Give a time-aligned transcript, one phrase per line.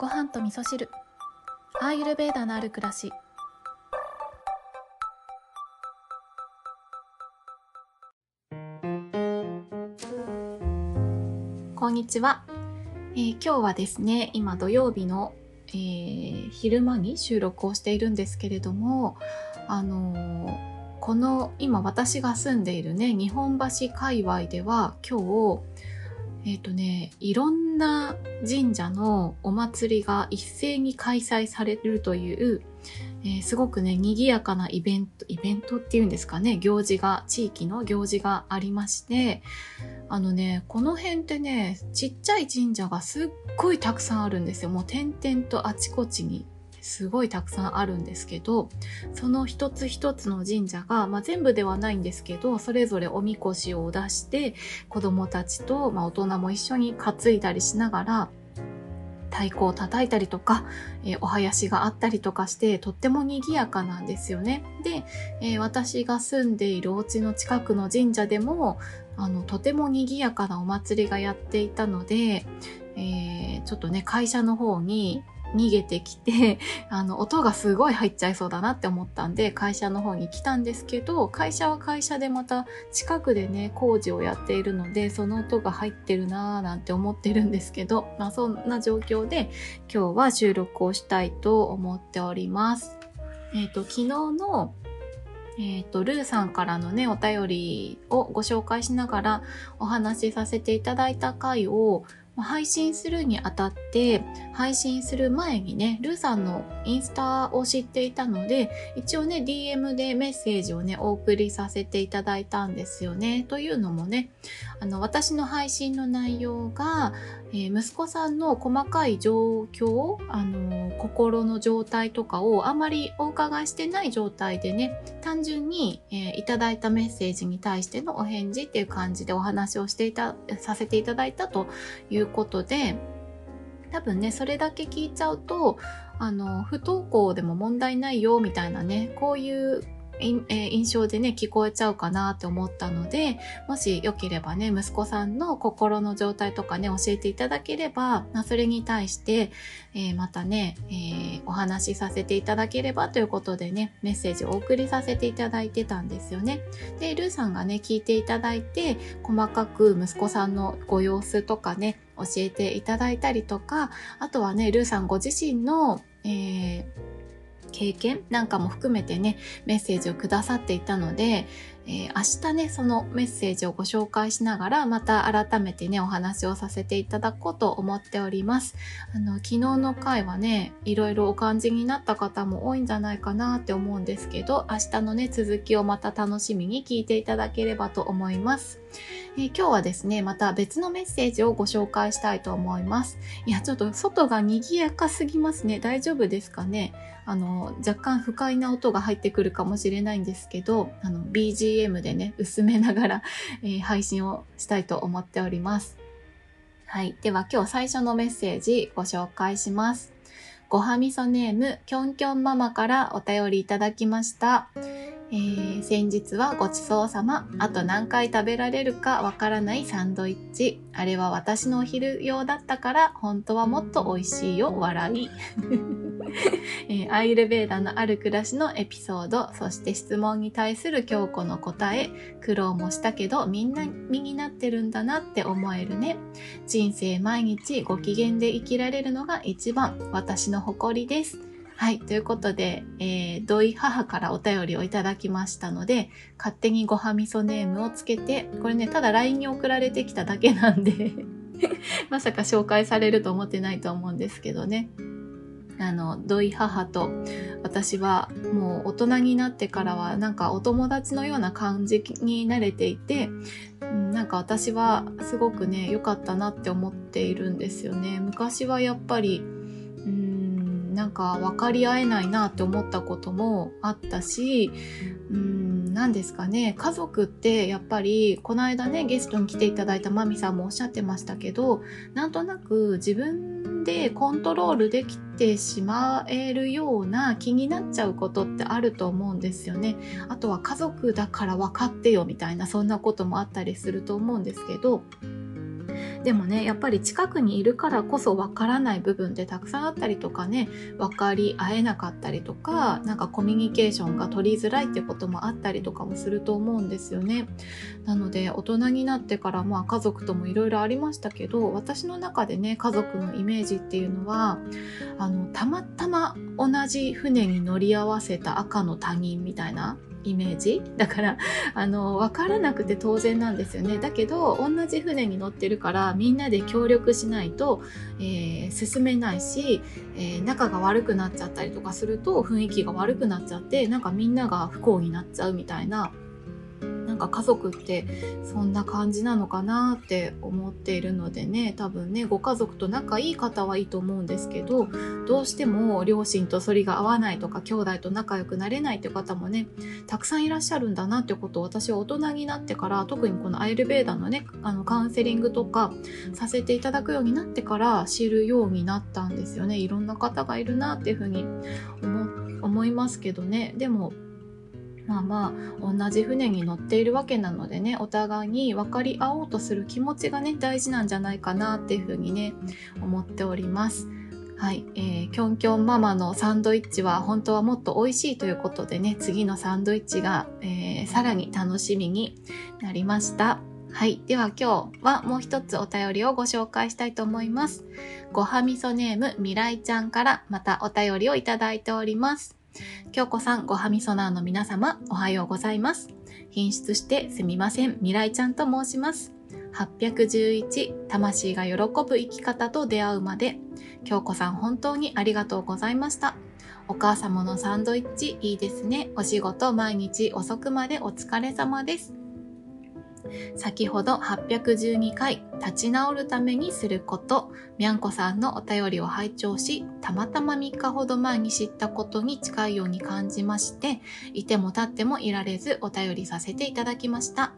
[0.00, 0.88] ご飯と味噌汁。
[1.78, 3.12] アーユルベーダのある暮らし。
[11.74, 12.44] こんにちは、
[13.12, 15.34] えー今日はですね今土曜日の、
[15.68, 19.18] えー昼間に収録をしているんですけれども
[19.68, 25.60] あのーこの今私が住んでいるね日本橋界隈では今日
[26.44, 28.16] えっ、とねいろんな
[28.48, 32.62] 神社のお祭りが一斉に開催されるという、
[33.22, 39.42] えーすごくね賑やかなイベントイベントっていうんですかね行事が地域の行事がありまして
[40.08, 43.28] あのねこの辺ってねちっちゃい神社がすっ
[43.58, 44.70] ごいたくさんあるんですよ。
[44.70, 46.46] もう点々とあちこちに。
[46.80, 48.68] すごいたくさんあるんですけど
[49.14, 54.54] その一つ一つの神社が、まあ、全部ではないんですけどそれぞれおみこしを出して
[54.88, 58.28] 子供たちと、まあ、大人も一緒に担いだりしながら
[59.30, 60.64] 太鼓を叩いたりとか、
[61.04, 64.62] えーお囃子があったりとかしてとっても賑やかなんですよね。
[64.84, 65.04] で、
[65.40, 68.78] えー私が住んでいるお家の近くの神社でも
[69.16, 72.44] あのとても賑やかなお祭りがやっていたので、
[72.96, 75.22] えーちょっとね会社の方に
[75.54, 76.58] 逃げてきて
[76.90, 89.50] あの音がすごい入っちゃいそうだなって思ったんで会社の方に来たんですけど会社は会社でまた近くでね工事をやっているのでその音が入ってるなーなんて思ってるんですけど、 まあ、そんな状況で
[89.92, 92.98] 今日は収録をしたいと思っております。
[93.54, 94.74] えっ、と昨日の
[95.58, 99.42] えっ、と、ルーさんからのね、お便りをご紹介しながら
[99.78, 102.04] お話しさせていただいた回を、
[102.40, 113.44] 配信するにあたって、配信する前にね、ルーさんのインスタを知っていたので、一応ね、DM でメッセージをね、お送りさせていただいたんですよね。
[113.48, 114.30] というのもね、
[114.80, 117.12] あの、私の配信の内容が、
[117.52, 131.66] えー息子さんの細かい状況、あの、心の状態とかをあまりお伺いしてない状態でね、単純に、えーいただいたメッセージに対してのお返事っていう感じでお話をしていた、させていただいたと
[132.08, 132.96] いうことで、
[133.92, 135.78] 多分ね、それだけ聞いちゃうと、
[136.18, 139.82] あの、不登校でも問題ないよみたいなね、こういう
[140.20, 143.38] 印象でね、聞こえちゃうかなって思ったので、
[143.68, 149.50] もしよければね、息子さんの心の状態とかね、教えていただければ、ま、それに対して、
[149.94, 156.60] えーまたね、えーお話しさせていただければということでね、メッセージをお送りさせていただいてたんですよね。
[156.98, 167.19] で、ルーさんがね、聞いていただいて、細かく息子さんのご様子とかね、教えていただいたりとか、あとはね、ルーさんご自身の、えー
[167.70, 171.46] 経験なんかも含めてね、メッセージをくださっていたので、
[171.92, 178.76] えー明日ね、そのメッセージをご紹介しながら、また改めてね、お話をさせていただこうと思っております。
[179.14, 188.80] あの、昨日の回はね、いろいろお感じになった方も多いんじゃないかなって思うんですけど、明日のね、続きをまた楽しみに聞いていただければと思います。
[189.36, 193.18] えー今日はですね、また別のメッセージをご紹介したいと思います。
[193.46, 195.80] いや、ちょっと外が賑やかすぎますね。
[195.80, 196.92] 大丈夫ですかね？
[197.26, 203.22] あの、若干不快な音が入ってくるかもしれないんですけど、あの、BGM でね、薄めながら、
[203.62, 205.96] えー配信をしたいと思っております。
[206.86, 207.16] はい。
[207.22, 210.12] では今日最初のメッセージご紹介します。
[210.68, 214.68] ごはみそネーム、きょんきょんママからお便りいただきました。
[215.32, 217.48] えー先日はごちそうさま。
[217.58, 220.80] あと何回食べられるかわからないサンドイッチ。
[220.92, 225.30] あれは私のお昼用だったから、本当はもっと美味しいよ、笑い。
[226.88, 232.10] えーアイルベーダのある暮らしのエピソード、そして質問に対する京子の答え、
[232.40, 236.16] 苦労もしたけどみんな身になってるんだなって思えるね。
[236.66, 241.49] 人生毎日ご機嫌で生きられるのが一番、私の誇りです。
[241.80, 241.98] はい。
[241.98, 251.14] ということで、えー、土井母からお便りをいただきましたので、勝手にごはみそネームをつけて、これね、ただ LINE に送られてきただけなんで、
[252.10, 254.90] まさか紹介されると思ってないと思うんですけどね。
[255.78, 257.10] あの、土井母と
[257.62, 263.30] 私はもう大人になってからはなんかお友達のような感じに慣れていて、
[264.12, 268.20] なんか私はすごくね、良かったなって思っているんですよね。
[268.20, 269.42] 昔はやっぱり、
[270.90, 274.70] なんか分かり合えないなって思ったこともあったし、
[275.30, 281.82] うん、なんですかね、家族ってやっぱり、この間ね、ゲストに来ていただいたマミさんもおっしゃってましたけど、
[282.14, 289.96] なんとなく自分でコントロールできてしまえるような気になっちゃうことってあると思うんですよね。
[290.28, 295.02] あとは家族だから分かってよみたいなそんなこともあったりすると思うんですけど
[296.24, 300.68] でもねやっぱり近くにいるからこそわからない部分ってたくさんあったりとかね
[300.98, 307.48] 分かり合えなかったりとかなんかコミュニケーションが取りづらいってこともあったりとかもすると思うんですよね。
[308.04, 314.58] なので大人になってからまあ家族ともいろいろありましたけど私の中でね家族のイメージっていうのは
[315.18, 320.82] あのたまたま同じ船に乗り合わせた赤の他人みたいなイメージ？
[320.96, 321.38] だから
[321.74, 323.98] あの分からなくて当然なんですよね。
[323.98, 327.82] だけど同じ船に乗ってるからみんなで協力しないと、
[328.18, 329.80] えー、進めないし、
[330.16, 336.12] えー、仲が悪くなっちゃったりとかすると雰囲気が悪くなっちゃってなんかみんなが不幸になっちゃうみたいな
[337.20, 338.06] か家族って
[338.44, 344.88] そんな感じなのかなって思っているのでね多分ねご家族と仲いい方はいいと思うんですけど
[345.28, 349.68] どうしても両親と反りが合わないとか兄弟と仲良くなれないって方もね
[350.06, 355.92] たくさんいらっしゃるんだなってことを私は大人になってから特にこのアイルベーダのねあのカウンセリングとか
[356.34, 359.78] させていただくようになってから知るようになったんですよね。
[359.78, 361.44] いろんな方がいるなっていうふうに
[362.62, 363.74] 思いますけどね。
[363.76, 364.12] でも
[365.06, 372.54] まあまあ同じ船に乗っているわけなのでねお互いに分かり合おうとする気持ちがね大事なんじゃないかなっていうふうにね
[373.02, 374.08] 思っております。
[374.56, 382.36] はい、えー、キョンキョンママのサンドイッチは本当はもっと美味しいということでね次のサンドイッチが、えー、さらに楽しみに
[382.82, 383.60] なりました。
[383.92, 384.22] はい。
[384.26, 387.84] では今日はもう一つお便りをご紹介したいと思います。
[388.32, 392.59] ごはみそネームみらいちゃんからまたお便りをいただいております。
[393.12, 396.08] 京子さん、ごはみそなーの皆様、おはようございます。
[396.50, 397.94] 品質してすみません。
[397.94, 399.32] 未来ちゃんと申します。
[399.74, 403.58] 811、魂が喜ぶ生き方と出会うまで、
[404.04, 406.36] 京子さん本当にありがとうございました。
[406.88, 409.10] お母様のサンドイッチいいですね。
[409.16, 412.19] お仕事毎日遅くまでお疲れ様です。
[413.56, 417.52] 先ほど812回立ち直るためにすること。
[417.78, 424.00] みゃんこさんのお便りを拝聴したまたま3日ほど前に知ったことに近いように感じまして
[424.34, 427.54] いても立ってもいられずお便りさせていただきました。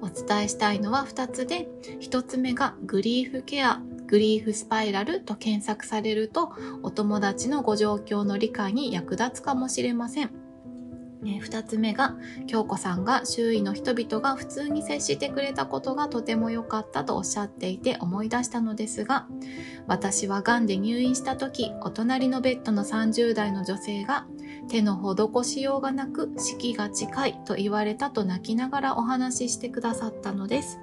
[0.00, 1.68] お伝えしたいのは2つで
[2.00, 6.52] 1つ目がグリーフケアグリーフスパイラルと検索されると
[6.82, 10.47] お友達のご状況の理解に役立つかもしれません。
[11.28, 12.16] え2つ目が
[12.46, 19.26] 京子さんが周囲の人々が普通に接してくれたことがとても良かったとおっしゃっていて思い出したのですが
[19.86, 24.26] 私は癌で入院した時お隣のベッドの30代の女性が
[24.68, 30.78] 手の施しようがなく死期が近いと言われたと泣きながらお話ししてくださったのです。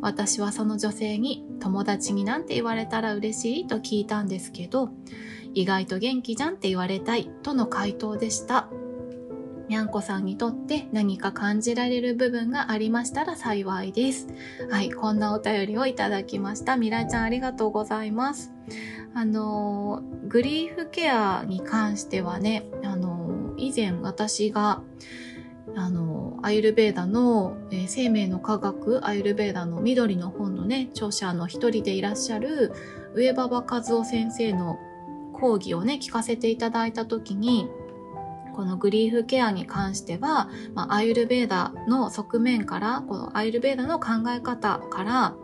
[0.00, 4.90] 私はその女性に友達になんて言われたら嬉しいと聞いたんですけど
[5.54, 8.68] 意外と元気じゃんって言われたいとの回答でした。
[9.68, 14.28] にゃんこさんにとって何か感じられる部分がありましたら幸いです。
[14.70, 16.76] はい、こんなお便りをいただきました。
[16.76, 18.52] みらちゃんありがとうございます。
[19.14, 24.82] あの、グリーフケアに関してはね、あの、以前私が、
[25.76, 32.72] あの、アイルベーダの、えー、生命の科学、アイルベーダの緑の本のね、著者の一人でいらっしゃる
[33.14, 34.78] 上馬場和夫先生の
[35.34, 37.68] 講義をね、聞かせていただいたときに、
[38.58, 45.36] このグリーフケアに関しては、まあ、アイルベーダの側面からこのアイルベーダの考え方から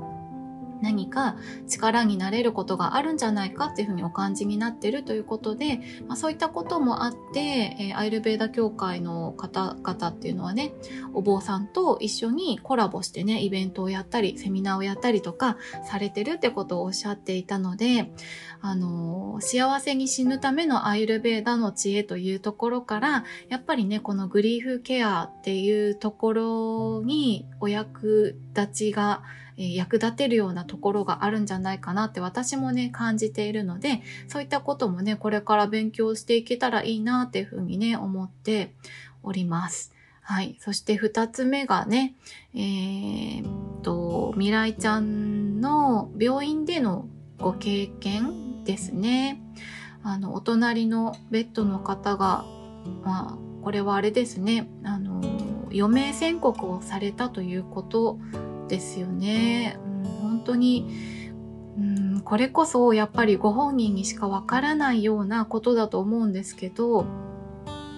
[0.82, 1.36] 何か
[1.68, 10.74] 力になれることがあるんじゃないかっていうふうにお感じになってるということで、まあ、そういったこともあって、えー、アイルベーダ協会の方々っていうのはね
[11.12, 15.56] お坊さんと一緒にコラボしてねイベントをやったりセミナーをやったりとか
[15.88, 18.12] されてるってことをおっしゃっていたので、
[18.60, 29.22] あのー、幸せに死ぬためのアイルベーダの知恵というところからやっぱりねこのグリーフケアっていうところにお役立ちが
[29.56, 38.72] 役立てるようなところがあるんじゃないかなって私もね感じているのでそういったこともねこれから勉強していけたらいいなっていうふうにね思って
[39.22, 39.92] おります。
[40.26, 40.56] はい。
[40.58, 42.14] そして二つ目がね、
[42.54, 43.44] えー、
[43.84, 47.06] と、未来ちゃんの病院での
[47.38, 49.40] ご経験ですね。
[50.02, 52.44] あの、お隣のベッドの方が、
[53.04, 55.20] まあ、これはあれですね、あの、
[55.66, 58.18] 余命宣告をされたということ
[58.68, 59.78] ですよね。
[59.84, 60.88] うん、本当に、
[61.76, 67.06] うん、これこそやっぱりご本人にしかわからないようなことだと思うんですけど、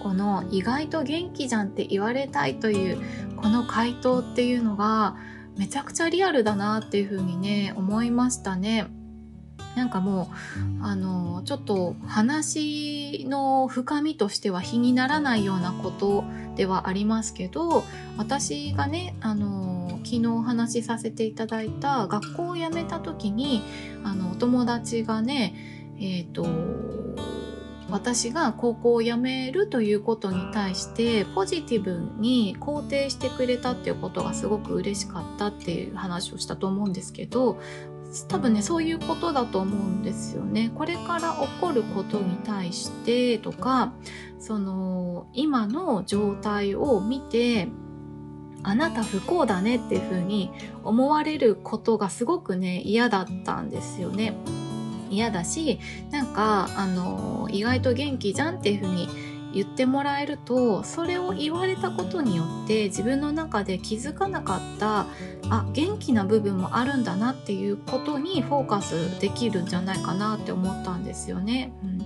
[0.01, 2.97] この意外と元気じゃんって言われたいという
[3.35, 5.17] この回答っていうのが
[5.57, 8.87] めちゃくちゃリアルだなっていうふうにね思いましたね。
[9.75, 10.31] なんかも
[10.81, 16.23] うあのちょっと話の深みとしては比にならないようなこと
[16.57, 17.83] ではありますけど
[18.17, 23.61] 私がねあの昨日お話しさせていただいた学校を辞めた時に
[24.03, 25.53] あのお友達がね
[25.99, 26.47] えっ、ー、と
[27.89, 37.59] 私が高校を辞めるということに対してポジティブに肯定してくれたっていうことがすごく嬉しかったっていう話をしたと思うんですけど
[38.27, 40.71] 多分ねそういうことだと思うんですよね。
[40.75, 43.93] これから起こることに対してとか
[44.39, 47.67] その今の状態を見て
[48.63, 50.51] あなた不幸だねっていうふうに
[50.83, 54.35] 思われることがすごくね嫌だったんですよね。
[55.09, 55.79] 嫌だし
[56.11, 59.07] なんかあの意外と元気じゃんっていうふうに
[59.53, 65.05] 言ってもらえるとそれを言われたことによって自分の中で気づかなかった
[65.49, 71.71] あ元気な部分もあるんだなっていうことにフォーカスできるんじゃないかなって思ったんですよね。
[71.83, 71.97] うん、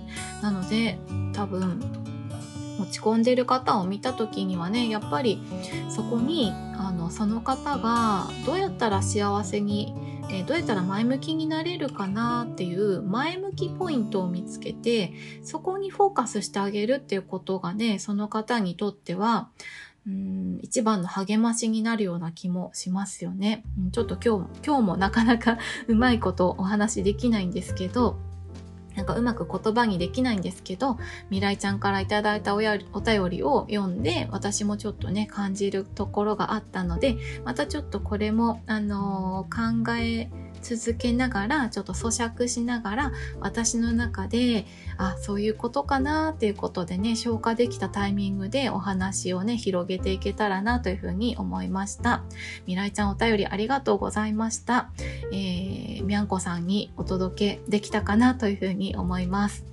[0.42, 0.98] なので
[1.32, 1.80] 多分
[2.80, 5.42] 落ち込んでる方を見た時にはねやっぱり
[5.88, 15.12] そこにあのその方がどうやったら幸せにえどうやったら前向きになれるかなっていう前向きポイントを見つけて
[15.42, 19.50] そこにフォーカスしてあげるっていうことがねその方にとっては
[20.06, 23.62] うん一番の励ましになるような気もしますよね。
[23.92, 28.16] ちょっと今日今日もなかなか うまいことお話しできないんですけど
[28.96, 30.98] なんかうまく言葉にできないんですけど、
[31.30, 40.28] 未来ちゃんからいただいたお便りを読んで、私もちょっとね、感じるところがあったので、またちょっとこれも、あのー、考え
[40.62, 44.66] 続けながらちょっと咀嚼しながら私の中で
[44.96, 52.22] あそういうことかなっていうことでね消化できたタイミングでお話をね広げていけたらなというふうに思いました。
[52.66, 54.90] みらいちゃんお便りありがとうございました、
[55.32, 59.71] えー、みゃんこさんにお届けできたかなというふうに思います。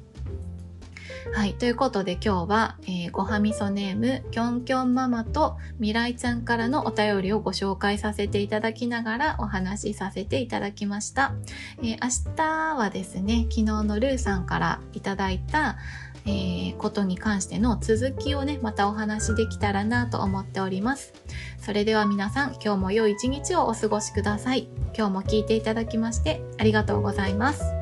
[1.33, 1.53] はい。
[1.53, 11.33] ということで今日は、えー、ごはみそネーム、きょんきょんママとみらいちゃんからのお便りをご紹介させていただきながらお話しさせていただきました。
[11.79, 15.77] えー、明日はですね、昨日のルーさんからいただいた、
[16.25, 21.13] えー、ことに関しての続きをね、またお話できたらなと思っております。
[21.59, 24.67] それでは皆さん、今日も良い一日をお過ごしください。
[24.97, 27.78] 今日も聞いていただきましてありがとうございます。